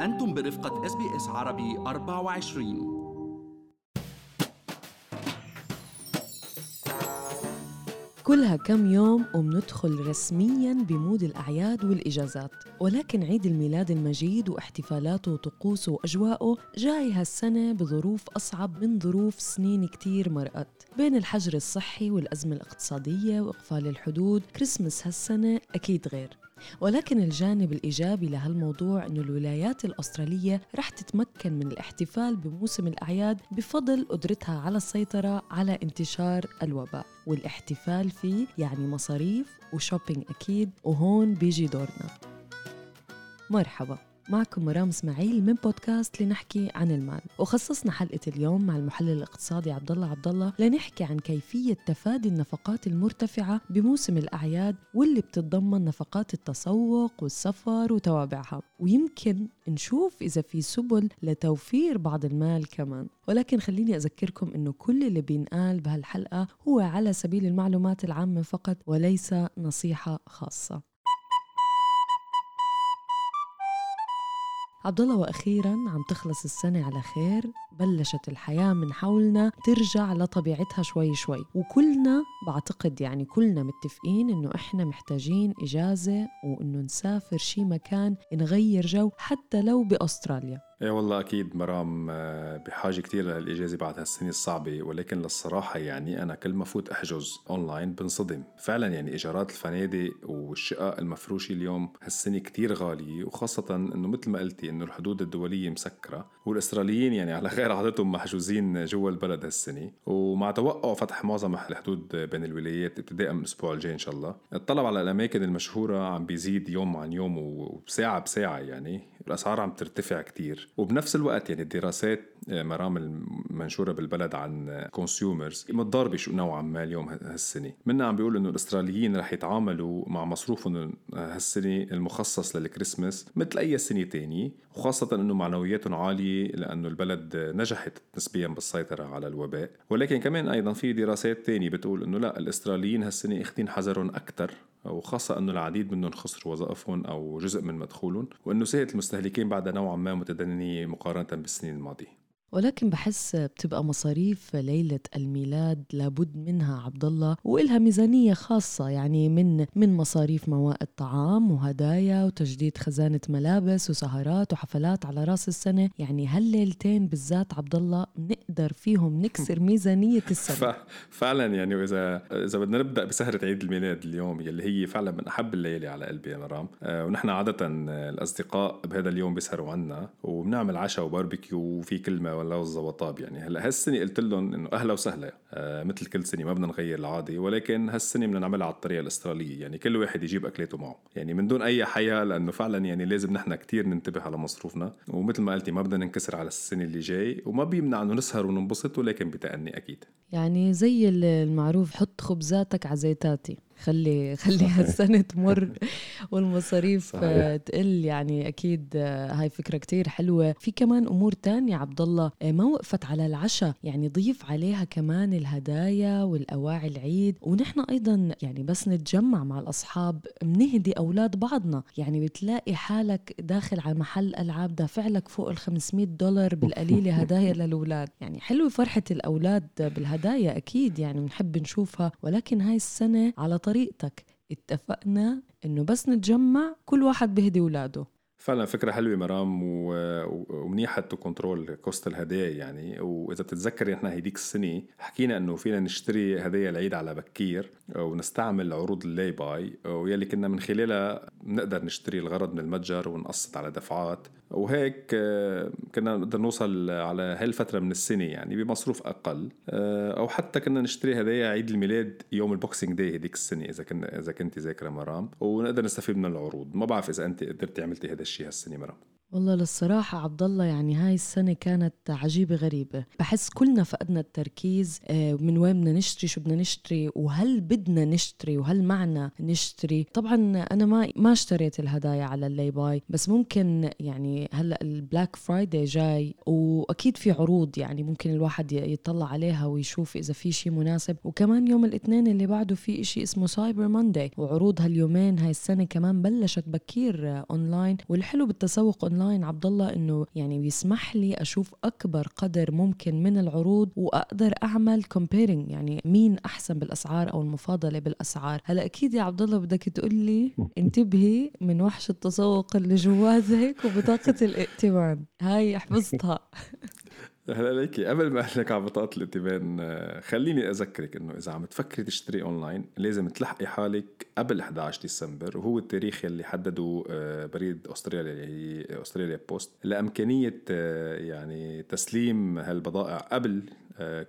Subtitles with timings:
[0.00, 3.04] أنتم برفقة SBS عربي 24
[8.24, 15.92] كلها كم يوم ومندخل رسميا ب mood الأعياد والإجازات ولكن عيد الميلاد المجيد واحتفالاته وطقوسه
[15.92, 20.86] وأجواءه جاي هالسنة بظروف أصعب من ظروف سنين كتير مرقت.
[20.96, 26.43] بين الحجر الصحي والأزمة الاقتصادية وإقفال الحدود كريسمس هالسنة أكيد غير.
[26.80, 34.60] ولكن الجانب الإيجابي لهالموضوع أنه الولايات الأسترالية رح تتمكن من الاحتفال بموسم الأعياد بفضل قدرتها
[34.60, 42.10] على السيطرة على انتشار الوباء والاحتفال فيه يعني مصاريف وشوبينج أكيد وهون بيجي دورنا.
[43.50, 44.13] مرحبا.
[44.28, 47.20] معكم مرام إسماعيل من بودكاست لنحكي عن المال.
[47.38, 52.86] وخصصنا حلقة اليوم مع المحلل الاقتصادي عبد الله عبد الله لنحكي عن كيفية تفادي النفقات
[52.86, 58.62] المرتفعة بموسم الأعياد واللي بتتضمن نفقات التسوق والسفر وتوابعها.
[58.80, 63.06] ويمكن نشوف إذا في سبل لتوفير بعض المال كمان.
[63.28, 69.34] ولكن خليني أذكركم أنه كل اللي بينقال بهالحلقة هو على سبيل المعلومات العامة فقط وليس
[69.58, 70.93] نصيحة خاصة.
[74.84, 77.52] عبد الله وأخيرا عم تخلص السنة على خير.
[77.78, 81.44] بلشت الحياة من حولنا ترجع لطبيعتها شوي شوي.
[81.54, 89.10] وكلنا بعتقد يعني كلنا متفقين إنه إحنا محتاجين إجازة وإنه نسافر شي مكان نغير جو
[89.18, 90.60] حتى لو بأستراليا.
[90.82, 94.82] إيه والله أكيد مرام آه، بحاجة كثير للإجازة بعد هالسنة الصعبة.
[94.82, 98.42] ولكن للصراحة يعني أنا كل ما فوت أحجز أونلاين بنصدم.
[98.58, 103.24] فعلا يعني ايجارات الفنادق والشقق المفروشة اليوم هالسنة كثير غالية.
[103.24, 106.30] وخاصة إنه مثل ما قلتي إنه الحدود الدولية مسكرة.
[106.46, 112.44] والأستراليين يعني على غير عادتهم محجوزين جوا البلد هالسنة ومع توقع فتح معظم الحدود بين
[112.44, 116.96] الولايات ابتداء من الأسبوع الجاي إن شاء الله الطلب على الأماكن المشهورة عم بيزيد يوم
[116.96, 120.68] عن يوم وبساعه بساعة يعني الأسعار عم ترتفع كتير.
[120.76, 127.08] وبنفس الوقت يعني الدراسات آه، مرام المنشورة بالبلد عن كونسيومرز متضاربة شو نوعا ما اليوم
[127.08, 127.72] هالسنة.
[127.86, 134.02] منا عم بيقولوا إنه الأستراليين رح يتعاملوا مع مصروفهم هالسنة المخصص للكريسماس مثل أي سنة
[134.02, 140.72] تانية وخاصة إنه معنوياتهم عالية لأنه البلد نجحت نسبيا بالسيطرة على الوباء ولكن كمان أيضا
[140.72, 144.50] في دراسات تانية بتقول إنه لا الإستراليين هالسنة اخذين حذرهم أكثر
[144.84, 149.96] وخاصة أنه العديد منهم خسروا وظائفهم أو جزء من مدخولهم وأنه سيئة المستهلكين بعدها نوعا
[149.96, 152.23] ما متدنية مقارنة بالسنين الماضية.
[152.54, 159.66] ولكن بحس بتبقى مصاريف ليلة الميلاد لابد منها عبد الله وإلها ميزانية خاصة يعني من
[159.76, 165.90] من مصاريف موائد طعام وهدايا وتجديد خزانة ملابس وسهرات وحفلات على رأس السنة.
[165.98, 170.74] يعني هالليلتين بالذات عبد الله نقدر فيهم نكسر ميزانية السنة.
[171.10, 175.54] فعلا يعني وإذا إذا بدنا نبدأ بسهرة عيد الميلاد اليوم يلي هي فعلا من أحب
[175.54, 176.68] الليالي على قلبي يا مرام.
[176.82, 177.56] آه، ونحن عادة
[178.08, 183.38] الأصدقاء بهذا اليوم بيسهروا عنا وبنعمل عشاء وباربيكيو وفي كلمة اللوز وطاب يعني.
[183.38, 187.38] هلا هالسنة قلت لهم إنه أهلا وسهلا آه مثل كل سنة ما بدنا نغير العادة
[187.38, 189.78] ولكن هالسنة بدنا نعملها على الطريقة الاسترالية يعني.
[189.78, 191.34] كل واحد يجيب اكلاته معه يعني.
[191.34, 194.92] من دون أي حياة لأنه فعلا يعني لازم نحن كتير ننتبه على مصروفنا.
[195.08, 198.98] ومثل ما قلتي ما بدنا ننكسر على السنة اللي جاي وما بيمنع إنه نسهر وننبسط
[198.98, 200.04] ولكن بتأني أكيد.
[200.32, 203.58] يعني زي المعروف حط خبزاتك على زيتاتي.
[203.82, 205.68] خلي خلي هالسنه تمر
[206.30, 207.56] والمصاريف صحيح.
[207.56, 208.04] تقل.
[208.04, 210.52] يعني أكيد هاي فكرة كتير حلوة.
[210.60, 212.30] في كمان أمور تانية عبد الله.
[212.44, 213.74] ما وقفت على العشاء.
[213.84, 217.38] يعني ضيف عليها كمان الهدايا والأواعي العيد.
[217.42, 221.82] ونحن أيضا يعني بس نتجمع مع الأصحاب بنهدي أولاد بعضنا.
[221.98, 227.52] يعني بتلاقي حالك داخل على محل ألعاب دافع لك فوق ال 500 دولار بالقليلة هدايا
[227.52, 228.08] للأولاد.
[228.20, 230.98] يعني حلوة فرحة الأولاد بالهدايا أكيد.
[230.98, 232.12] يعني بنحب نشوفها.
[232.22, 234.24] ولكن هاي السنة على طريقتك.
[234.52, 241.74] اتفقنا إنه بس نتجمع كل واحد بهدي اولاده فعلا فكرة حلوة مرام ومنيحة to control
[241.74, 243.00] cost الهدايا يعني.
[243.00, 249.04] وإذا بتتذكري نحن هيديك السنة حكينا إنه فينا نشتري هدايا العيد على بكير ونستعمل عروض
[249.04, 254.28] ال lay-by ويلي كنا من خلالها بنقدر نشتري الغرض من المتجر ونقسط على دفعات.
[254.56, 259.48] وهيك آه، كنا نقدر نوصل على هالفترة من السنة يعني بمصروف أقل.
[259.68, 263.84] آه، أو حتى كنا نشتري هدايا عيد الميلاد يوم ال Boxing Day هديك السنة إذا
[263.84, 265.30] كنا إذا كنت ذاكرة مرام.
[265.40, 266.74] ونقدر نستفيد من العروض.
[266.74, 268.96] ما بعرف إذا أنت قدرتي عملتي هذا الشيء هالسنة مرام.
[269.34, 273.04] والله للصراحة عبد الله يعني هاي السنة كانت عجيبة غريبة.
[273.18, 278.58] بحس كلنا فقدنا التركيز آه، من وين بدنا نشتري شو بدنا نشتري وهل بدنا نشتري
[278.58, 280.06] وهل معنا نشتري.
[280.14, 285.36] طبعا أنا ما ما اشتريت الهدايا على اللي باي بس ممكن يعني هلأ ال Black
[285.36, 291.16] Friday جاي وأكيد في عروض يعني ممكن الواحد يطلع عليها ويشوف إذا في شيء مناسب.
[291.24, 296.22] وكمان يوم الاثنين اللي بعده في شيء اسمه Cyber Monday وعروض هاليومين هاي السنة كمان
[296.22, 302.28] بلشت بكير اونلاين والحلو بالتسوق online online عبد الله إنه يعني بيسمح لي أشوف أكبر
[302.36, 308.60] قدر ممكن من العروض وأقدر أعمل comparing يعني مين أحسن بالأسعار أو المفاضلة بالأسعار.
[308.64, 314.34] هلا أكيد يا عبد الله بدك تقول لي انتبهي من وحش التسوق اللي جواتك وبطاقة
[314.42, 316.38] الائتمان هاي حفظتها.
[317.50, 321.64] هلا ليكي قبل ما أقول لك على بطاقة الائتمان آه، خليني أذكرك إنه إذا عم
[321.64, 327.86] تفكري تشتري أونلاين لازم تلحقي حالك قبل 11 ديسمبر وهو التاريخ يلي حدده آه، بريد
[327.86, 329.70] أستراليا اللي هي Australia Post.
[329.84, 333.62] لأمكانية آه، يعني تسليم هالبضائع قبل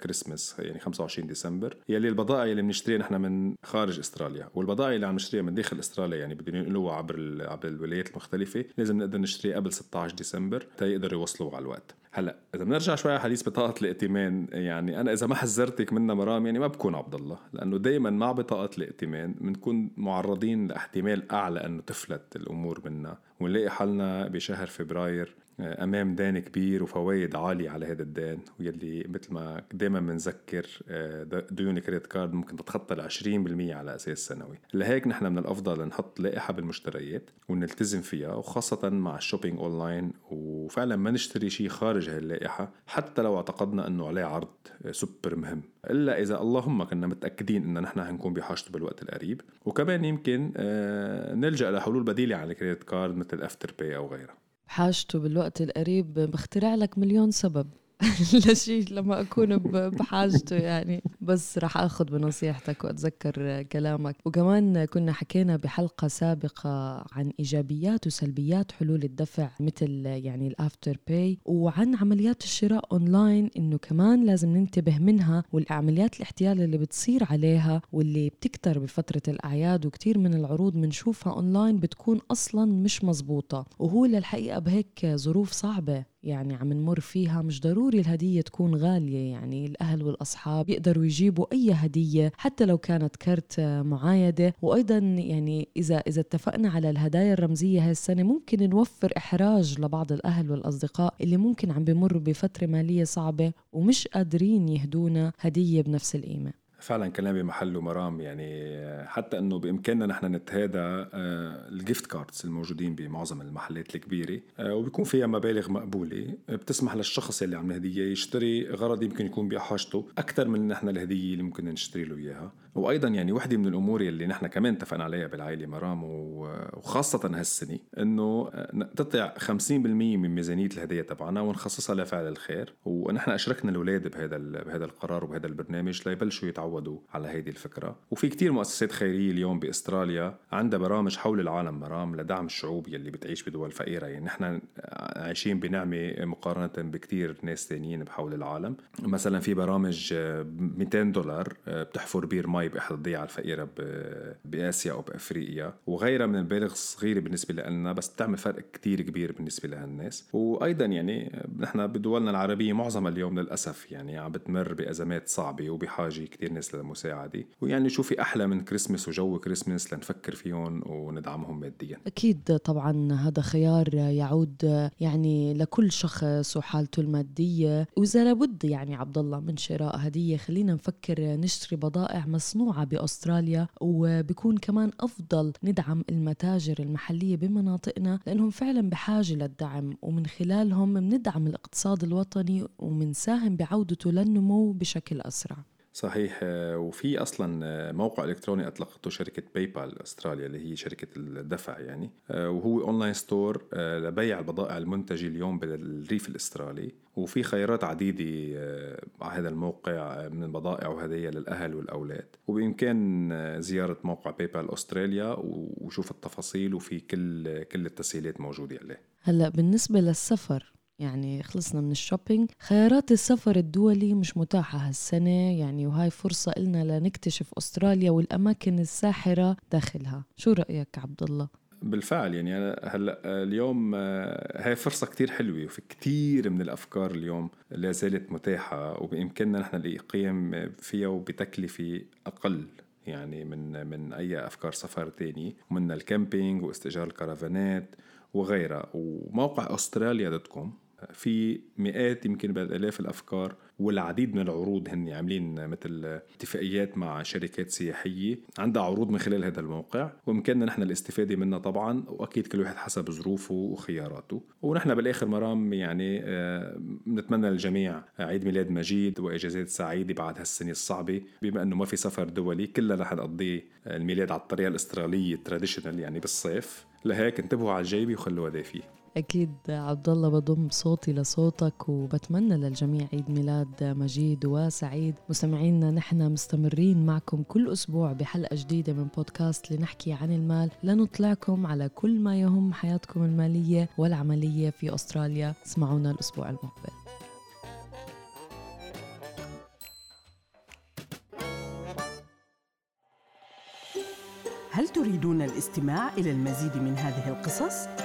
[0.01, 4.49] كريسماس يعني 25 ديسمبر يلي البضائع اللي بنشتريها نحن من خارج أستراليا.
[4.53, 8.97] والبضائع اللي عم نشتريها من داخل أستراليا يعني بدهم ينقلوها عبر عبر الولايات المختلفة لازم
[8.97, 11.95] نقدر نشتريها قبل 16 ديسمبر تيقدروا يوصلوا على الوقت.
[12.15, 16.45] هلا إذا بنرجع شوي على حديث بطاقة الائتمان يعني أنا إذا ما حذرتك منها مرام
[16.45, 21.81] يعني ما بكون عبد الله لأنه دائما مع بطاقة الائتمان بنكون معرضين لاحتمال أعلى إنه
[21.81, 28.39] تفلت الأمور منا ونلاقي حالنا بشهر فبراير أمام دين كبير وفوائد عالية على هذا الدين
[28.59, 33.11] واللي مثل ما دائما بنذكر آه، ديون credit card ممكن تتخطى ال
[33.71, 34.59] 20% على أساس سنوي.
[34.73, 40.95] لهيك نحن من الأفضل نحط لائحة بالمشتريات ونلتزم فيها وخاصة مع ال shopping online وفعلا
[40.95, 44.47] ما نشتري شيء خارج هاي اللائحة حتى لو اعتقدنا أنه عليه عرض
[44.91, 45.61] سوبر مهم.
[45.89, 49.41] إلا إذا اللهم كنا متأكدين ان نحن هنكون بحاجته بالوقت القريب.
[49.65, 54.35] وكمان يمكن آه، نلجأ لحلول بديلة عن ال credit card مثل Afterpay أو غيرها.
[54.67, 57.67] بحاجته بالوقت القريب بخترع لك مليون سبب.
[58.45, 59.57] لشيء لما أكون
[59.89, 61.03] بحاجته يعني.
[61.21, 64.15] بس رح آخذ بنصيحتك وأتذكر كلامك.
[64.25, 71.95] وكمان كنا حكينا بحلقة سابقة عن إيجابيات وسلبيات حلول الدفع مثل يعني ال Afterpay وعن
[71.95, 78.79] عمليات الشراء اونلاين إنه كمان لازم ننتبه منها والعمليات الاحتيال اللي بتصير عليها واللي بتكتر
[78.79, 85.51] بفترة الأعياد وكثير من العروض بنشوفها اونلاين بتكون أصلا مش مزبوطه وهو للحقيقة بهيك ظروف
[85.51, 86.05] صعبة.
[86.25, 89.31] يعني عم نمر فيها مش ضروري الهدية تكون غالية.
[89.31, 94.53] يعني الأهل والأصحاب يقدروا يجيبوا أي هدية حتى لو كانت كرت معايدة.
[94.61, 100.51] وأيضا يعني إذا إذا اتفقنا على الهدايا الرمزية هاي السنة ممكن نوفر إحراج لبعض الأهل
[100.51, 106.64] والأصدقاء اللي ممكن عم بمروا بفترة مالية صعبة ومش قادرين يهدونا هدية بنفس القيمة.
[106.79, 108.75] فعلا كلام بمحله مرام يعني
[109.07, 115.05] حتى إنه بإمكاننا نحن نتهادى آه، ال gift cards الموجودين بمعظم المحلات الكبيرة آه، وبيكون
[115.05, 116.33] فيها مبالغ مقبولة.
[116.49, 121.43] بتسمح للشخص اللي عم الهدية يشتري غرض يمكن يكون بحاجته أكثر من نحن الهدية اللي
[121.43, 122.51] ممكن نشتري له إياها.
[122.75, 128.49] وأيضا يعني وحدة من الأمور اللي نحن كمان اتفقنا عليها بالعائلة مرام وخاصة هالسنة إنه
[128.95, 132.73] تطلع 50% من ميزانية الهدية تبعنا ونخصصها لفعل الخير.
[132.85, 136.74] ونحن أشركنا الأولاد بهذا بهذا القرار وبهذا البرنامج ليبلشوا يتعودوا
[137.13, 137.95] على هذه الفكرة.
[138.11, 143.49] وفي كتير مؤسسات خيرية اليوم بأستراليا عندها برامج حول العالم مرام لدعم الشعوب يلي بتعيش
[143.49, 144.07] بدول فقيرة.
[144.07, 144.61] يعني نحن
[145.15, 148.75] عايشين بنعمة مقارنة بكتير ناس ثانيين بحول العالم.
[149.01, 153.69] مثلا في برامج 200 دولار بتحفر بير مي باحدى الضيعة الفقيرة
[154.45, 155.73] بآسيا أو بأفريقيا.
[155.87, 160.29] وغيرها من المبالغ الصغيرة بالنسبة لنا بس بتعمل فرق كتير كبير بالنسبة لهالناس.
[160.33, 166.53] وأيضا يعني نحن بدولنا العربية معظمها اليوم للأسف يعني عم بتمر بأزمات صعبة وبحاجة كتير
[166.55, 167.45] ناس للمساعدة.
[167.61, 173.41] ويعني شو في أحلى من كريسمس وجو كريسمس لنفكر فيهم وندعمهم ماديا؟ أكيد طبعا هذا
[173.41, 177.87] خيار يعود يعني لكل شخص وحالته المادية.
[177.97, 183.67] وإذا لابد يعني عبد الله من شراء هدية خلينا نفكر نشتري بضائع مصنوعة بأستراليا.
[183.81, 189.97] وبكون كمان أفضل ندعم المتاجر المحلية بمناطقنا لأنهم فعلا بحاجة للدعم.
[190.01, 195.57] ومن خلالهم بندعم الاقتصاد الوطني ومنساهم بعودته للنمو بشكل أسرع.
[195.95, 196.39] صحيح.
[196.75, 202.09] وفي أصلا موقع إلكتروني أطلقته شركة PayPal أستراليا اللي هي شركة الدفع يعني.
[202.29, 206.91] وهو online store لبيع البضائع المنتجة اليوم بالريف الأسترالي.
[207.15, 208.59] وفي خيارات عديدة
[209.21, 212.27] على هذا الموقع من البضائع وهدايا للأهل والأولاد.
[212.47, 219.01] وبإمكان زيارة موقع PayPal أستراليا وشوف التفاصيل وفي كل كل التسهيلات موجودة عليه.
[219.21, 222.51] هلأ بالنسبة للسفر يعني خلصنا من ال shopping.
[222.59, 230.25] خيارات السفر الدولي مش متاحة هالسنة يعني وهاي فرصة إلنا لنكتشف أستراليا والأماكن الساحرة داخلها.
[230.37, 231.47] شو رأيك عبد الله؟
[231.81, 237.91] بالفعل يعني أنا هلأ اليوم هاي فرصة كتير حلوة وفي كتير من الأفكار اليوم لا
[237.91, 242.67] زالت متاحة وبإمكاننا نحن القيام فيها وبتكلفة أقل
[243.07, 245.55] يعني من من أي أفكار سفر تاني.
[245.71, 247.95] ومنها ال camping واستئجار الكرفانات
[248.33, 248.89] وغيرها.
[248.93, 250.73] وموقع أستراليا dot com.
[251.13, 257.69] في مئات يمكن بل آلاف الأفكار والعديد من العروض هن عاملين مثل اتفاقيات مع شركات
[257.69, 258.39] سياحية.
[258.59, 263.11] عندها عروض من خلال هذا الموقع وبامكاننا نحن الاستفادة منها طبعا وأكيد كل واحد حسب
[263.11, 264.41] ظروفه وخياراته.
[264.61, 271.21] ونحن بالآخر مرام يعني آه، بنتمنى للجميع عيد ميلاد مجيد وإجازات سعيدة بعد هالسنة الصعبة.
[271.41, 275.99] بما إنه ما في سفر دولي كلها رح نقضي الميلاد على الطريقة الأسترالية ال traditional
[275.99, 276.85] يعني بالصيف.
[277.05, 279.04] لهيك انتبهوا على الجيبة وخلوها دافية.
[279.17, 285.15] أكيد عبد الله بضم صوتي لصوتك وبتمنى للجميع عيد ميلاد مجيد وسعيد.
[285.29, 290.71] مستمعينا نحن مستمرين معكم كل أسبوع بحلقة جديدة من بودكاست لنحكي عن المال.
[290.83, 295.53] لنطلعكم على كل ما يهم حياتكم المالية والعملية في أستراليا.
[295.65, 296.93] اسمعونا الأسبوع المقبل.
[304.71, 308.04] هل تريدون الاستماع إلى المزيد من هذه القصص؟